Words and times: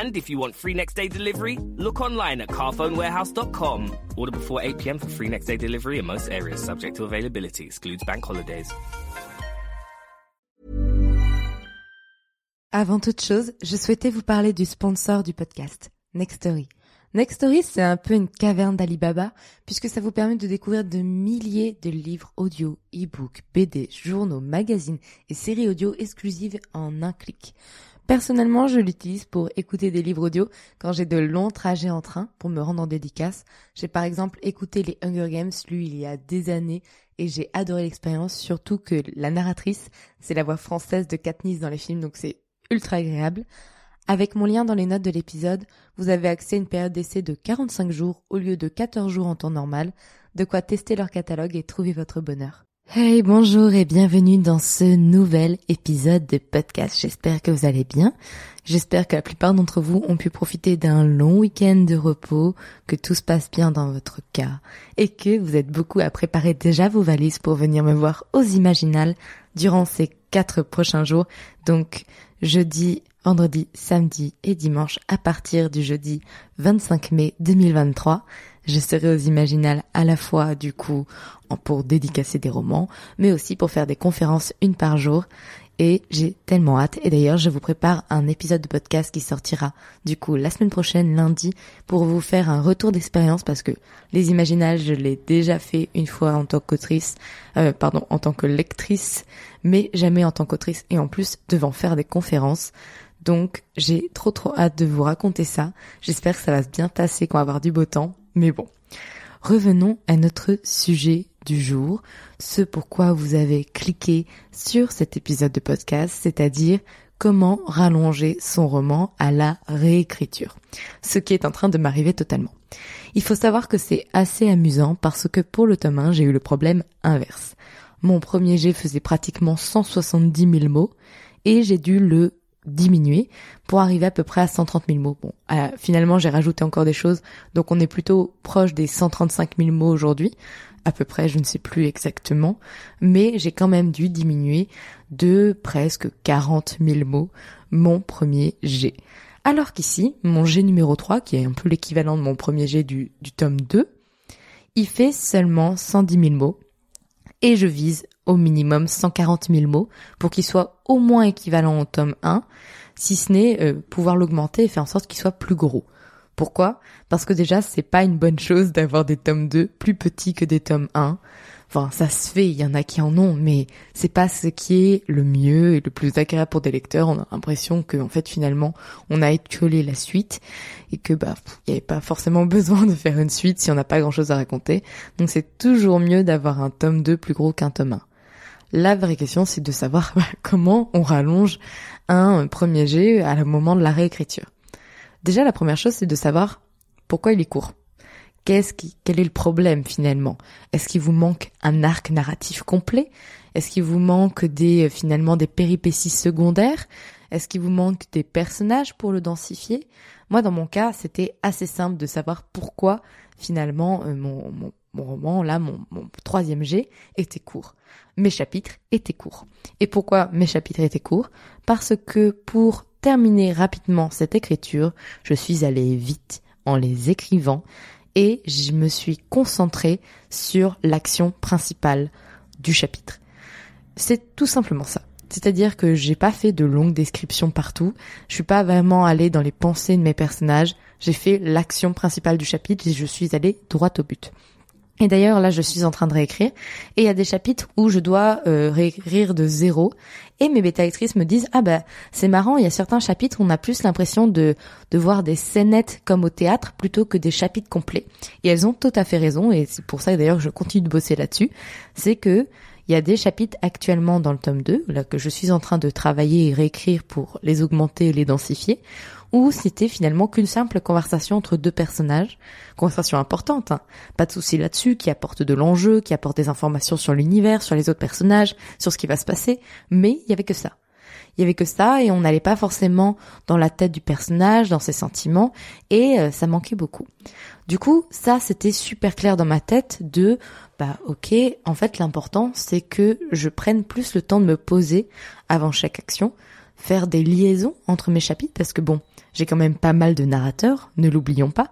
And 0.00 0.16
if 0.16 0.30
you 0.30 0.38
want 0.38 0.54
free 0.54 0.72
next 0.72 0.96
day 0.96 1.08
delivery, 1.08 1.58
look 1.76 2.00
online 2.00 2.40
at 2.40 2.48
carphonewarehouse.com. 2.48 3.90
Order 4.16 4.32
before 4.32 4.62
8 4.62 4.78
pm 4.78 4.98
for 4.98 5.08
free 5.08 5.28
next 5.28 5.46
day 5.46 5.58
delivery 5.58 5.98
in 5.98 6.06
most 6.06 6.30
areas, 6.30 6.62
subject 6.62 6.96
to 6.96 7.04
availability, 7.04 7.64
excludes 7.64 8.02
bank 8.06 8.24
holidays. 8.24 8.72
Avant 12.72 13.00
toute 13.00 13.20
chose, 13.20 13.52
je 13.62 13.76
souhaitais 13.76 14.10
vous 14.10 14.22
parler 14.22 14.52
du 14.52 14.64
sponsor 14.64 15.22
du 15.22 15.34
podcast, 15.34 15.90
Nextory. 16.14 16.68
Nextory, 17.12 17.64
c'est 17.64 17.82
un 17.82 17.96
peu 17.96 18.14
une 18.14 18.28
caverne 18.28 18.76
d'Alibaba, 18.76 19.34
puisque 19.66 19.88
ça 19.88 20.00
vous 20.00 20.12
permet 20.12 20.36
de 20.36 20.46
découvrir 20.46 20.84
de 20.84 20.98
milliers 20.98 21.76
de 21.82 21.90
livres 21.90 22.32
audio, 22.36 22.78
e-books, 22.94 23.42
BD, 23.52 23.88
journaux, 23.90 24.40
magazines 24.40 25.00
et 25.28 25.34
séries 25.34 25.68
audio 25.68 25.94
exclusives 25.98 26.60
en 26.72 27.02
un 27.02 27.12
clic. 27.12 27.54
Personnellement, 28.10 28.66
je 28.66 28.80
l'utilise 28.80 29.24
pour 29.24 29.50
écouter 29.54 29.92
des 29.92 30.02
livres 30.02 30.26
audio 30.26 30.48
quand 30.80 30.90
j'ai 30.90 31.06
de 31.06 31.16
longs 31.16 31.52
trajets 31.52 31.90
en 31.90 32.00
train 32.00 32.28
pour 32.40 32.50
me 32.50 32.60
rendre 32.60 32.82
en 32.82 32.88
dédicace. 32.88 33.44
J'ai 33.76 33.86
par 33.86 34.02
exemple 34.02 34.40
écouté 34.42 34.82
les 34.82 34.98
Hunger 35.00 35.30
Games, 35.30 35.52
lu 35.68 35.84
il 35.84 35.96
y 35.96 36.06
a 36.06 36.16
des 36.16 36.50
années, 36.50 36.82
et 37.18 37.28
j'ai 37.28 37.50
adoré 37.52 37.84
l'expérience, 37.84 38.34
surtout 38.34 38.78
que 38.78 39.00
la 39.14 39.30
narratrice, 39.30 39.90
c'est 40.18 40.34
la 40.34 40.42
voix 40.42 40.56
française 40.56 41.06
de 41.06 41.14
Katniss 41.14 41.60
dans 41.60 41.68
les 41.68 41.78
films, 41.78 42.00
donc 42.00 42.16
c'est 42.16 42.40
ultra 42.72 42.96
agréable. 42.96 43.44
Avec 44.08 44.34
mon 44.34 44.46
lien 44.46 44.64
dans 44.64 44.74
les 44.74 44.86
notes 44.86 45.02
de 45.02 45.12
l'épisode, 45.12 45.64
vous 45.96 46.08
avez 46.08 46.26
accès 46.26 46.56
à 46.56 46.58
une 46.58 46.66
période 46.66 46.92
d'essai 46.92 47.22
de 47.22 47.34
45 47.34 47.92
jours 47.92 48.24
au 48.28 48.38
lieu 48.38 48.56
de 48.56 48.66
14 48.66 49.08
jours 49.08 49.28
en 49.28 49.36
temps 49.36 49.50
normal, 49.50 49.92
de 50.34 50.42
quoi 50.42 50.62
tester 50.62 50.96
leur 50.96 51.12
catalogue 51.12 51.54
et 51.54 51.62
trouver 51.62 51.92
votre 51.92 52.20
bonheur. 52.20 52.66
Hey, 52.92 53.22
bonjour 53.22 53.72
et 53.72 53.84
bienvenue 53.84 54.38
dans 54.38 54.58
ce 54.58 54.82
nouvel 54.82 55.58
épisode 55.68 56.26
de 56.26 56.38
podcast. 56.38 56.98
J'espère 57.00 57.40
que 57.40 57.52
vous 57.52 57.64
allez 57.64 57.84
bien. 57.84 58.12
J'espère 58.64 59.06
que 59.06 59.14
la 59.14 59.22
plupart 59.22 59.54
d'entre 59.54 59.80
vous 59.80 60.04
ont 60.08 60.16
pu 60.16 60.28
profiter 60.28 60.76
d'un 60.76 61.04
long 61.04 61.38
week-end 61.38 61.76
de 61.76 61.94
repos, 61.94 62.56
que 62.88 62.96
tout 62.96 63.14
se 63.14 63.22
passe 63.22 63.48
bien 63.48 63.70
dans 63.70 63.92
votre 63.92 64.18
cas 64.32 64.58
et 64.96 65.06
que 65.06 65.38
vous 65.38 65.54
êtes 65.54 65.68
beaucoup 65.68 66.00
à 66.00 66.10
préparer 66.10 66.52
déjà 66.52 66.88
vos 66.88 67.00
valises 67.00 67.38
pour 67.38 67.54
venir 67.54 67.84
me 67.84 67.94
voir 67.94 68.24
aux 68.32 68.42
Imaginales 68.42 69.14
durant 69.54 69.84
ces 69.84 70.10
quatre 70.32 70.62
prochains 70.62 71.04
jours. 71.04 71.28
Donc, 71.66 72.06
jeudi, 72.42 73.04
vendredi, 73.24 73.68
samedi 73.72 74.34
et 74.42 74.56
dimanche 74.56 74.98
à 75.06 75.16
partir 75.16 75.70
du 75.70 75.84
jeudi 75.84 76.22
25 76.58 77.12
mai 77.12 77.34
2023. 77.38 78.24
Je 78.64 78.78
serai 78.78 79.14
aux 79.14 79.18
Imaginales 79.18 79.82
à 79.94 80.04
la 80.04 80.16
fois 80.16 80.54
du 80.54 80.72
coup 80.72 81.06
pour 81.64 81.84
dédicacer 81.84 82.38
des 82.38 82.50
romans, 82.50 82.88
mais 83.18 83.32
aussi 83.32 83.56
pour 83.56 83.70
faire 83.70 83.86
des 83.86 83.96
conférences 83.96 84.52
une 84.62 84.74
par 84.74 84.96
jour. 84.96 85.24
Et 85.82 86.02
j'ai 86.10 86.36
tellement 86.44 86.78
hâte. 86.78 86.98
Et 87.02 87.08
d'ailleurs, 87.08 87.38
je 87.38 87.48
vous 87.48 87.58
prépare 87.58 88.04
un 88.10 88.28
épisode 88.28 88.60
de 88.60 88.68
podcast 88.68 89.10
qui 89.10 89.20
sortira 89.20 89.72
du 90.04 90.14
coup 90.14 90.36
la 90.36 90.50
semaine 90.50 90.68
prochaine, 90.68 91.16
lundi, 91.16 91.54
pour 91.86 92.04
vous 92.04 92.20
faire 92.20 92.50
un 92.50 92.60
retour 92.60 92.92
d'expérience 92.92 93.44
parce 93.44 93.62
que 93.62 93.72
les 94.12 94.28
Imaginales, 94.28 94.78
je 94.78 94.92
l'ai 94.92 95.18
déjà 95.26 95.58
fait 95.58 95.88
une 95.94 96.06
fois 96.06 96.34
en 96.34 96.44
tant 96.44 96.60
qu'autrice, 96.60 97.14
euh, 97.56 97.72
pardon, 97.72 98.06
en 98.10 98.18
tant 98.18 98.34
que 98.34 98.46
lectrice, 98.46 99.24
mais 99.64 99.88
jamais 99.94 100.22
en 100.22 100.32
tant 100.32 100.44
qu'autrice 100.44 100.84
et 100.90 100.98
en 100.98 101.08
plus 101.08 101.38
devant 101.48 101.72
faire 101.72 101.96
des 101.96 102.04
conférences. 102.04 102.72
Donc 103.24 103.62
j'ai 103.74 104.10
trop 104.12 104.32
trop 104.32 104.54
hâte 104.58 104.76
de 104.76 104.84
vous 104.84 105.02
raconter 105.02 105.44
ça. 105.44 105.72
J'espère 106.02 106.36
que 106.36 106.42
ça 106.42 106.52
va 106.52 106.62
se 106.62 106.68
bien 106.68 106.88
passer, 106.88 107.26
qu'on 107.26 107.38
va 107.38 107.42
avoir 107.42 107.62
du 107.62 107.72
beau 107.72 107.86
temps. 107.86 108.19
Mais 108.34 108.52
bon, 108.52 108.66
revenons 109.42 109.98
à 110.06 110.16
notre 110.16 110.58
sujet 110.62 111.26
du 111.46 111.60
jour, 111.60 112.02
ce 112.38 112.62
pourquoi 112.62 113.12
vous 113.12 113.34
avez 113.34 113.64
cliqué 113.64 114.26
sur 114.52 114.92
cet 114.92 115.16
épisode 115.16 115.52
de 115.52 115.60
podcast, 115.60 116.14
c'est-à-dire 116.20 116.80
comment 117.18 117.60
rallonger 117.66 118.38
son 118.40 118.66
roman 118.66 119.14
à 119.18 119.30
la 119.30 119.58
réécriture. 119.66 120.56
Ce 121.02 121.18
qui 121.18 121.34
est 121.34 121.44
en 121.44 121.50
train 121.50 121.68
de 121.68 121.78
m'arriver 121.78 122.14
totalement. 122.14 122.54
Il 123.14 123.22
faut 123.22 123.34
savoir 123.34 123.68
que 123.68 123.78
c'est 123.78 124.06
assez 124.12 124.48
amusant 124.48 124.94
parce 124.94 125.28
que 125.28 125.40
pour 125.40 125.66
le 125.66 125.76
tome 125.76 125.98
1, 125.98 126.12
j'ai 126.12 126.24
eu 126.24 126.32
le 126.32 126.40
problème 126.40 126.82
inverse. 127.02 127.56
Mon 128.02 128.20
premier 128.20 128.56
jet 128.56 128.72
faisait 128.72 129.00
pratiquement 129.00 129.56
170 129.56 130.60
000 130.60 130.68
mots 130.72 130.90
et 131.44 131.62
j'ai 131.62 131.78
dû 131.78 131.98
le 131.98 132.39
diminuer 132.66 133.28
pour 133.66 133.80
arriver 133.80 134.06
à 134.06 134.10
peu 134.10 134.22
près 134.22 134.40
à 134.40 134.46
130 134.46 134.84
000 134.88 134.98
mots. 134.98 135.16
Bon, 135.20 135.32
euh, 135.52 135.68
finalement 135.76 136.18
j'ai 136.18 136.28
rajouté 136.28 136.64
encore 136.64 136.84
des 136.84 136.92
choses, 136.92 137.22
donc 137.54 137.70
on 137.70 137.80
est 137.80 137.86
plutôt 137.86 138.34
proche 138.42 138.74
des 138.74 138.86
135 138.86 139.52
000 139.58 139.70
mots 139.70 139.88
aujourd'hui, 139.88 140.32
à 140.84 140.92
peu 140.92 141.04
près, 141.04 141.28
je 141.28 141.38
ne 141.38 141.44
sais 141.44 141.58
plus 141.58 141.86
exactement, 141.86 142.58
mais 143.00 143.38
j'ai 143.38 143.52
quand 143.52 143.68
même 143.68 143.90
dû 143.90 144.08
diminuer 144.08 144.68
de 145.10 145.58
presque 145.62 146.08
40 146.24 146.78
000 146.80 147.04
mots 147.04 147.30
mon 147.70 148.00
premier 148.00 148.56
G. 148.62 148.94
Alors 149.44 149.72
qu'ici, 149.72 150.16
mon 150.22 150.44
G 150.44 150.62
numéro 150.62 150.96
3, 150.96 151.20
qui 151.20 151.36
est 151.36 151.44
un 151.44 151.52
peu 151.52 151.68
l'équivalent 151.68 152.16
de 152.16 152.22
mon 152.22 152.34
premier 152.34 152.66
G 152.66 152.82
du, 152.82 153.12
du 153.22 153.32
tome 153.32 153.60
2, 153.60 153.88
il 154.76 154.86
fait 154.86 155.12
seulement 155.12 155.76
110 155.76 156.20
000 156.20 156.34
mots, 156.34 156.58
et 157.42 157.56
je 157.56 157.66
vise 157.66 158.06
au 158.30 158.36
minimum 158.36 158.86
140 158.86 159.48
000 159.50 159.66
mots 159.66 159.88
pour 160.18 160.30
qu'il 160.30 160.44
soit 160.44 160.80
au 160.86 160.98
moins 160.98 161.22
équivalent 161.22 161.80
au 161.80 161.84
tome 161.84 162.14
1, 162.22 162.42
si 162.94 163.16
ce 163.16 163.32
n'est 163.32 163.60
euh, 163.60 163.74
pouvoir 163.90 164.16
l'augmenter 164.16 164.64
et 164.64 164.68
faire 164.68 164.84
en 164.84 164.86
sorte 164.86 165.06
qu'il 165.06 165.18
soit 165.18 165.32
plus 165.32 165.54
gros. 165.54 165.84
Pourquoi? 166.36 166.80
Parce 167.08 167.24
que 167.24 167.34
déjà, 167.34 167.60
c'est 167.60 167.82
pas 167.82 168.02
une 168.02 168.16
bonne 168.16 168.38
chose 168.38 168.72
d'avoir 168.72 169.04
des 169.04 169.16
tomes 169.16 169.48
2 169.48 169.66
plus 169.66 169.94
petits 169.94 170.32
que 170.32 170.44
des 170.44 170.60
tomes 170.60 170.88
1. 170.94 171.18
Enfin, 171.68 171.88
ça 171.92 172.08
se 172.08 172.30
fait, 172.30 172.48
il 172.48 172.58
y 172.58 172.64
en 172.64 172.74
a 172.74 172.82
qui 172.82 173.00
en 173.00 173.16
ont, 173.16 173.34
mais 173.34 173.68
c'est 173.94 174.12
pas 174.12 174.28
ce 174.28 174.48
qui 174.48 174.86
est 174.86 175.04
le 175.06 175.22
mieux 175.22 175.74
et 175.74 175.80
le 175.84 175.90
plus 175.90 176.18
agréable 176.18 176.48
pour 176.48 176.62
des 176.62 176.72
lecteurs. 176.72 177.08
On 177.08 177.18
a 177.18 177.28
l'impression 177.30 177.82
que, 177.82 177.96
en 177.96 178.08
fait, 178.08 178.28
finalement, 178.28 178.74
on 179.08 179.22
a 179.22 179.30
étiolé 179.30 179.82
la 179.82 179.94
suite 179.94 180.40
et 180.92 180.96
que, 180.96 181.12
bah, 181.12 181.34
il 181.66 181.70
n'y 181.70 181.74
avait 181.74 181.80
pas 181.86 182.00
forcément 182.00 182.44
besoin 182.56 182.86
de 182.86 182.94
faire 182.94 183.20
une 183.20 183.30
suite 183.30 183.60
si 183.60 183.70
on 183.70 183.74
n'a 183.74 183.84
pas 183.84 184.00
grand 184.00 184.10
chose 184.10 184.30
à 184.30 184.36
raconter. 184.36 184.82
Donc 185.18 185.30
c'est 185.30 185.58
toujours 185.58 186.00
mieux 186.00 186.24
d'avoir 186.24 186.60
un 186.60 186.70
tome 186.70 187.02
2 187.02 187.16
plus 187.16 187.34
gros 187.34 187.52
qu'un 187.52 187.70
tome 187.70 187.92
1. 187.92 188.00
La 188.72 188.94
vraie 188.94 189.16
question, 189.16 189.44
c'est 189.44 189.60
de 189.60 189.72
savoir 189.72 190.14
comment 190.42 190.90
on 190.94 191.02
rallonge 191.02 191.58
un 192.08 192.46
premier 192.46 192.86
jet 192.86 193.20
à 193.20 193.34
le 193.34 193.44
moment 193.44 193.76
de 193.76 193.82
la 193.82 193.90
réécriture. 193.90 194.50
Déjà, 195.24 195.44
la 195.44 195.52
première 195.52 195.76
chose, 195.76 195.94
c'est 195.94 196.06
de 196.06 196.14
savoir 196.14 196.60
pourquoi 197.08 197.32
il 197.32 197.40
est 197.40 197.46
court. 197.46 197.72
Qu'est-ce 198.44 198.72
qui, 198.72 198.96
quel 199.04 199.20
est 199.20 199.24
le 199.24 199.30
problème 199.30 199.84
finalement? 199.84 200.38
Est-ce 200.72 200.88
qu'il 200.88 201.00
vous 201.00 201.12
manque 201.12 201.52
un 201.62 201.84
arc 201.84 202.10
narratif 202.10 202.62
complet? 202.62 203.10
Est-ce 203.54 203.70
qu'il 203.70 203.82
vous 203.82 203.98
manque 203.98 204.44
des 204.44 204.88
finalement 204.88 205.36
des 205.36 205.46
péripéties 205.46 206.10
secondaires? 206.10 206.86
Est-ce 207.30 207.48
qu'il 207.48 207.60
vous 207.60 207.70
manque 207.70 208.04
des 208.12 208.22
personnages 208.22 208.94
pour 208.94 209.12
le 209.12 209.20
densifier? 209.20 209.86
Moi, 210.30 210.42
dans 210.42 210.52
mon 210.52 210.66
cas, 210.66 210.92
c'était 210.92 211.34
assez 211.42 211.66
simple 211.66 211.96
de 211.96 212.06
savoir 212.06 212.44
pourquoi 212.44 213.02
finalement 213.36 214.04
euh, 214.04 214.14
mon, 214.14 214.72
mon, 214.92 215.04
roman, 215.04 215.42
là, 215.42 215.58
mon, 215.58 215.86
troisième 216.24 216.62
G, 216.62 216.90
était 217.16 217.40
court 217.40 217.74
mes 218.20 218.30
chapitres 218.30 218.76
étaient 218.92 219.12
courts. 219.12 219.46
Et 219.80 219.86
pourquoi 219.86 220.28
mes 220.32 220.46
chapitres 220.46 220.80
étaient 220.80 221.00
courts? 221.00 221.30
Parce 221.66 221.94
que 222.06 222.30
pour 222.30 222.84
terminer 223.00 223.52
rapidement 223.52 224.10
cette 224.10 224.34
écriture, 224.34 224.92
je 225.22 225.34
suis 225.34 225.64
allée 225.64 225.96
vite 225.96 226.42
en 226.66 226.76
les 226.76 227.10
écrivant 227.10 227.64
et 228.14 228.42
je 228.46 228.72
me 228.72 228.88
suis 228.88 229.16
concentrée 229.16 230.00
sur 230.28 230.78
l'action 230.82 231.32
principale 231.40 232.10
du 232.58 232.72
chapitre. 232.72 233.20
C'est 233.96 234.36
tout 234.36 234.46
simplement 234.46 234.84
ça. 234.84 235.02
C'est-à-dire 235.30 235.76
que 235.76 235.94
j'ai 235.94 236.16
pas 236.16 236.32
fait 236.32 236.52
de 236.52 236.64
longues 236.64 236.92
descriptions 236.92 237.52
partout. 237.52 237.94
Je 238.28 238.34
suis 238.34 238.42
pas 238.42 238.64
vraiment 238.64 239.04
allée 239.04 239.30
dans 239.30 239.42
les 239.42 239.52
pensées 239.52 239.96
de 239.96 240.02
mes 240.02 240.14
personnages. 240.14 240.74
J'ai 240.98 241.12
fait 241.12 241.38
l'action 241.38 241.92
principale 241.92 242.36
du 242.36 242.44
chapitre 242.44 242.88
et 242.88 242.92
je 242.92 243.06
suis 243.06 243.34
allée 243.34 243.58
droit 243.70 243.90
au 243.98 244.02
but. 244.02 244.32
Et 245.00 245.08
d'ailleurs, 245.08 245.40
là, 245.40 245.50
je 245.50 245.62
suis 245.62 245.84
en 245.84 245.90
train 245.90 246.06
de 246.06 246.12
réécrire. 246.12 246.50
Et 246.96 247.02
il 247.02 247.04
y 247.04 247.08
a 247.08 247.14
des 247.14 247.24
chapitres 247.24 247.68
où 247.76 247.88
je 247.88 247.98
dois 247.98 248.40
euh, 248.46 248.70
réécrire 248.70 249.34
de 249.34 249.46
zéro. 249.46 249.92
Et 250.38 250.48
mes 250.48 250.62
bêta-lectrices 250.62 251.16
me 251.16 251.24
disent, 251.24 251.46
ah 251.52 251.62
bah, 251.62 251.82
c'est 252.12 252.28
marrant, 252.28 252.56
il 252.56 252.64
y 252.64 252.66
a 252.66 252.70
certains 252.70 253.00
chapitres 253.00 253.40
où 253.40 253.44
on 253.44 253.50
a 253.50 253.58
plus 253.58 253.82
l'impression 253.82 254.26
de, 254.26 254.54
de 254.90 254.98
voir 254.98 255.22
des 255.22 255.36
scénettes 255.36 256.00
comme 256.04 256.24
au 256.24 256.30
théâtre 256.30 256.72
plutôt 256.76 257.04
que 257.04 257.18
des 257.18 257.30
chapitres 257.30 257.68
complets. 257.68 258.06
Et 258.44 258.48
elles 258.48 258.66
ont 258.66 258.72
tout 258.74 258.92
à 258.94 259.04
fait 259.04 259.18
raison. 259.18 259.52
Et 259.52 259.66
c'est 259.68 259.84
pour 259.84 260.02
ça, 260.02 260.16
d'ailleurs, 260.16 260.36
que 260.36 260.42
je 260.42 260.50
continue 260.50 260.84
de 260.84 260.90
bosser 260.90 261.16
là-dessus. 261.16 261.50
C'est 261.94 262.16
que 262.16 262.46
il 262.88 262.92
y 262.92 262.96
a 262.96 263.02
des 263.02 263.16
chapitres 263.16 263.56
actuellement 263.62 264.18
dans 264.18 264.32
le 264.32 264.38
tome 264.38 264.62
2, 264.62 264.86
là, 264.88 265.04
que 265.04 265.16
je 265.16 265.28
suis 265.28 265.52
en 265.52 265.60
train 265.60 265.78
de 265.78 265.90
travailler 265.90 266.48
et 266.48 266.54
réécrire 266.54 267.04
pour 267.04 267.38
les 267.44 267.62
augmenter 267.62 268.08
et 268.08 268.12
les 268.12 268.24
densifier, 268.24 268.80
où 269.32 269.50
c'était 269.52 269.88
finalement 269.88 270.26
qu'une 270.26 270.46
simple 270.46 270.80
conversation 270.80 271.36
entre 271.36 271.56
deux 271.56 271.70
personnages, 271.70 272.38
conversation 272.76 273.18
importante, 273.18 273.70
hein. 273.70 273.80
pas 274.16 274.26
de 274.26 274.32
souci 274.32 274.58
là-dessus, 274.58 274.96
qui 274.96 275.10
apporte 275.10 275.42
de 275.42 275.54
l'enjeu, 275.54 276.00
qui 276.00 276.14
apporte 276.14 276.36
des 276.36 276.48
informations 276.48 276.96
sur 276.96 277.14
l'univers, 277.14 277.62
sur 277.62 277.76
les 277.76 277.88
autres 277.88 277.98
personnages, 277.98 278.56
sur 278.78 278.92
ce 278.92 278.98
qui 278.98 279.06
va 279.06 279.16
se 279.16 279.24
passer, 279.24 279.60
mais 279.90 280.20
il 280.26 280.30
y 280.30 280.32
avait 280.32 280.44
que 280.44 280.54
ça. 280.54 280.72
Il 281.36 281.40
y 281.40 281.44
avait 281.44 281.54
que 281.54 281.64
ça 281.64 282.02
et 282.02 282.10
on 282.10 282.20
n'allait 282.20 282.40
pas 282.40 282.56
forcément 282.56 283.16
dans 283.46 283.56
la 283.56 283.70
tête 283.70 283.92
du 283.92 284.00
personnage, 284.00 284.68
dans 284.68 284.78
ses 284.78 284.92
sentiments 284.92 285.52
et 285.88 286.18
euh, 286.18 286.30
ça 286.30 286.46
manquait 286.46 286.76
beaucoup. 286.76 287.06
Du 287.68 287.78
coup, 287.78 288.04
ça 288.10 288.40
c'était 288.40 288.72
super 288.72 289.14
clair 289.14 289.36
dans 289.36 289.44
ma 289.44 289.60
tête 289.60 289.98
de 290.00 290.38
bah 290.78 290.98
OK, 291.06 291.34
en 291.64 291.74
fait 291.74 291.98
l'important 291.98 292.50
c'est 292.54 292.80
que 292.80 293.18
je 293.32 293.48
prenne 293.48 293.84
plus 293.84 294.14
le 294.14 294.22
temps 294.22 294.40
de 294.40 294.46
me 294.46 294.56
poser 294.56 295.08
avant 295.48 295.72
chaque 295.72 295.98
action, 295.98 296.32
faire 296.76 297.06
des 297.06 297.22
liaisons 297.22 297.74
entre 297.86 298.10
mes 298.10 298.20
chapitres 298.20 298.54
parce 298.54 298.72
que 298.72 298.80
bon, 298.80 299.00
j'ai 299.32 299.46
quand 299.46 299.56
même 299.56 299.74
pas 299.74 299.92
mal 299.92 300.14
de 300.14 300.24
narrateurs, 300.24 300.90
ne 300.96 301.08
l'oublions 301.08 301.50
pas. 301.50 301.70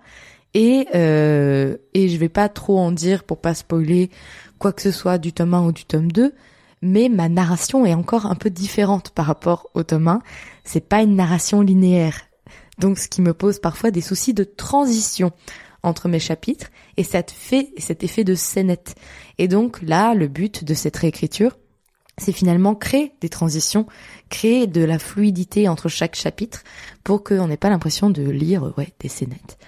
Et 0.55 0.87
euh, 0.95 1.77
et 1.95 2.09
je 2.09 2.17
vais 2.17 2.29
pas 2.29 2.49
trop 2.49 2.79
en 2.79 2.91
dire 2.91 3.25
pour 3.25 3.41
pas 3.41 3.55
spoiler 3.55 4.11
quoi 4.59 4.73
que 4.73 4.83
ce 4.83 4.91
soit 4.91 5.19
du 5.19 5.33
tome 5.33 5.55
1 5.55 5.67
ou 5.67 5.73
du 5.73 5.85
tome 5.85 6.11
2, 6.11 6.35
mais 6.83 7.09
ma 7.09 7.29
narration 7.29 7.85
est 7.85 7.95
encore 7.95 8.27
un 8.27 8.35
peu 8.35 8.51
différente 8.51 9.11
par 9.11 9.27
rapport 9.27 9.69
au 9.75 9.83
tome 9.83 10.09
1. 10.09 10.23
C'est 10.65 10.89
pas 10.89 11.03
une 11.03 11.17
narration 11.17 11.61
linéaire. 11.61 12.23
Donc 12.79 12.99
ce 12.99 13.09
qui 13.09 13.23
me 13.23 13.35
pose 13.35 13.59
parfois 13.59 13.91
des 13.91 14.01
soucis 14.01 14.35
de 14.35 14.45
transition 14.45 15.33
entre 15.83 16.09
mes 16.09 16.21
chapitres 16.21 16.69
et 16.97 17.05
ça 17.05 17.23
fait 17.27 17.73
cet 17.79 18.05
effet 18.05 18.25
de 18.25 18.35
scénette. 18.35 18.95
Et 19.39 19.49
donc 19.49 19.81
là, 19.83 20.15
le 20.15 20.29
but 20.29 20.65
de 20.65 20.75
cette 20.75 20.97
réécriture, 20.97 21.57
c'est 22.19 22.32
finalement 22.32 22.75
créer 22.75 23.12
des 23.20 23.29
transitions, 23.29 23.87
créer 24.29 24.67
de 24.67 24.85
la 24.85 24.99
fluidité 24.99 25.69
entre 25.69 25.88
chaque 25.88 26.17
chapitre 26.17 26.62
pour 27.05 27.25
qu'on 27.25 27.49
n'ait 27.49 27.56
pas 27.56 27.70
l'impression 27.70 28.11
de 28.11 28.23
lire 28.23 28.75
ouais, 28.76 28.93
des 29.00 29.09
scénettes. 29.09 29.59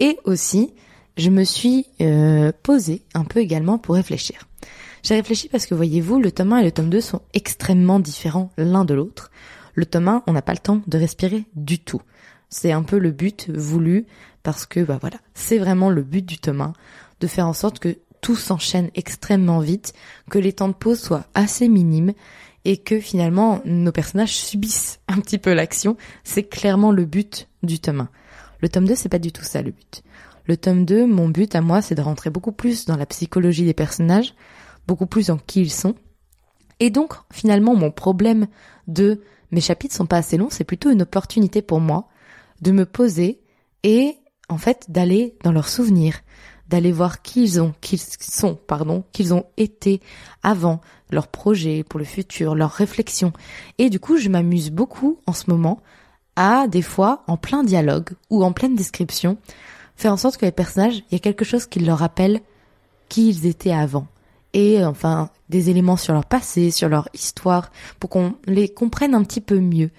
Et 0.00 0.18
aussi, 0.24 0.74
je 1.16 1.30
me 1.30 1.44
suis 1.44 1.86
euh, 2.00 2.52
posé 2.62 3.02
un 3.14 3.24
peu 3.24 3.40
également 3.40 3.78
pour 3.78 3.94
réfléchir. 3.94 4.48
J'ai 5.02 5.14
réfléchi 5.14 5.48
parce 5.48 5.66
que 5.66 5.74
voyez-vous, 5.74 6.20
le 6.20 6.30
tome 6.30 6.52
1 6.52 6.58
et 6.58 6.64
le 6.64 6.72
tome 6.72 6.90
2 6.90 7.00
sont 7.00 7.22
extrêmement 7.34 7.98
différents 7.98 8.50
l'un 8.56 8.84
de 8.84 8.94
l'autre. 8.94 9.30
Le 9.74 9.86
tome 9.86 10.08
1, 10.08 10.22
on 10.26 10.32
n'a 10.32 10.42
pas 10.42 10.52
le 10.52 10.58
temps 10.58 10.82
de 10.86 10.98
respirer 10.98 11.44
du 11.54 11.78
tout. 11.78 12.02
C'est 12.48 12.72
un 12.72 12.82
peu 12.82 12.98
le 12.98 13.10
but 13.10 13.50
voulu 13.50 14.06
parce 14.42 14.66
que 14.66 14.80
bah 14.80 14.98
voilà, 15.00 15.16
c'est 15.34 15.58
vraiment 15.58 15.90
le 15.90 16.02
but 16.02 16.24
du 16.24 16.38
tome 16.38 16.60
1 16.60 16.72
de 17.20 17.26
faire 17.26 17.46
en 17.46 17.52
sorte 17.52 17.78
que 17.78 17.96
tout 18.22 18.36
s'enchaîne 18.36 18.90
extrêmement 18.94 19.60
vite, 19.60 19.92
que 20.30 20.38
les 20.38 20.54
temps 20.54 20.68
de 20.68 20.74
pause 20.74 21.00
soient 21.00 21.26
assez 21.34 21.68
minimes 21.68 22.14
et 22.64 22.78
que 22.78 23.00
finalement 23.00 23.60
nos 23.66 23.92
personnages 23.92 24.36
subissent 24.36 25.00
un 25.08 25.20
petit 25.20 25.36
peu 25.36 25.52
l'action. 25.52 25.98
C'est 26.24 26.44
clairement 26.44 26.92
le 26.92 27.04
but 27.04 27.48
du 27.62 27.78
tome 27.78 28.00
1. 28.00 28.08
Le 28.60 28.68
tome 28.70 28.86
2, 28.86 28.94
c'est 28.94 29.08
pas 29.10 29.18
du 29.18 29.32
tout 29.32 29.42
ça 29.42 29.60
le 29.60 29.72
but. 29.72 30.02
Le 30.46 30.56
tome 30.56 30.84
2, 30.84 31.06
mon 31.06 31.28
but 31.28 31.54
à 31.54 31.60
moi, 31.60 31.82
c'est 31.82 31.94
de 31.94 32.00
rentrer 32.00 32.30
beaucoup 32.30 32.52
plus 32.52 32.86
dans 32.86 32.96
la 32.96 33.06
psychologie 33.06 33.64
des 33.64 33.74
personnages, 33.74 34.34
beaucoup 34.86 35.06
plus 35.06 35.30
en 35.30 35.36
qui 35.36 35.60
ils 35.60 35.70
sont. 35.70 35.94
Et 36.80 36.90
donc, 36.90 37.14
finalement, 37.32 37.74
mon 37.74 37.90
problème 37.90 38.46
de 38.86 39.22
mes 39.50 39.60
chapitres 39.60 39.94
sont 39.94 40.06
pas 40.06 40.16
assez 40.16 40.36
longs, 40.36 40.48
c'est 40.50 40.64
plutôt 40.64 40.90
une 40.90 41.02
opportunité 41.02 41.60
pour 41.60 41.80
moi 41.80 42.08
de 42.60 42.70
me 42.70 42.86
poser 42.86 43.40
et, 43.82 44.16
en 44.48 44.58
fait, 44.58 44.86
d'aller 44.88 45.36
dans 45.44 45.52
leurs 45.52 45.68
souvenirs, 45.68 46.20
d'aller 46.72 46.90
voir 46.90 47.20
qui 47.20 47.42
ils 47.42 47.60
ont, 47.60 47.74
qu'ils 47.82 48.00
sont, 48.00 48.54
pardon, 48.54 49.04
qu'ils 49.12 49.34
ont 49.34 49.44
été 49.58 50.00
avant, 50.42 50.80
leurs 51.10 51.28
projets 51.28 51.84
pour 51.84 51.98
le 51.98 52.06
futur, 52.06 52.54
leurs 52.54 52.70
réflexions. 52.70 53.34
Et 53.76 53.90
du 53.90 54.00
coup, 54.00 54.16
je 54.16 54.30
m'amuse 54.30 54.70
beaucoup 54.70 55.18
en 55.26 55.34
ce 55.34 55.50
moment 55.50 55.82
à, 56.34 56.66
des 56.68 56.80
fois, 56.80 57.24
en 57.26 57.36
plein 57.36 57.62
dialogue 57.62 58.08
ou 58.30 58.42
en 58.42 58.52
pleine 58.52 58.74
description, 58.74 59.36
faire 59.96 60.14
en 60.14 60.16
sorte 60.16 60.38
que 60.38 60.46
les 60.46 60.50
personnages, 60.50 61.04
il 61.10 61.12
y 61.12 61.16
a 61.16 61.18
quelque 61.18 61.44
chose 61.44 61.66
qui 61.66 61.78
leur 61.78 61.98
rappelle 61.98 62.40
qui 63.10 63.28
ils 63.28 63.44
étaient 63.44 63.74
avant. 63.74 64.06
Et 64.54 64.82
enfin, 64.82 65.28
des 65.50 65.68
éléments 65.68 65.98
sur 65.98 66.14
leur 66.14 66.24
passé, 66.24 66.70
sur 66.70 66.88
leur 66.88 67.06
histoire, 67.12 67.70
pour 68.00 68.08
qu'on 68.08 68.34
les 68.46 68.70
comprenne 68.70 69.14
un 69.14 69.24
petit 69.24 69.42
peu 69.42 69.60
mieux. 69.60 69.90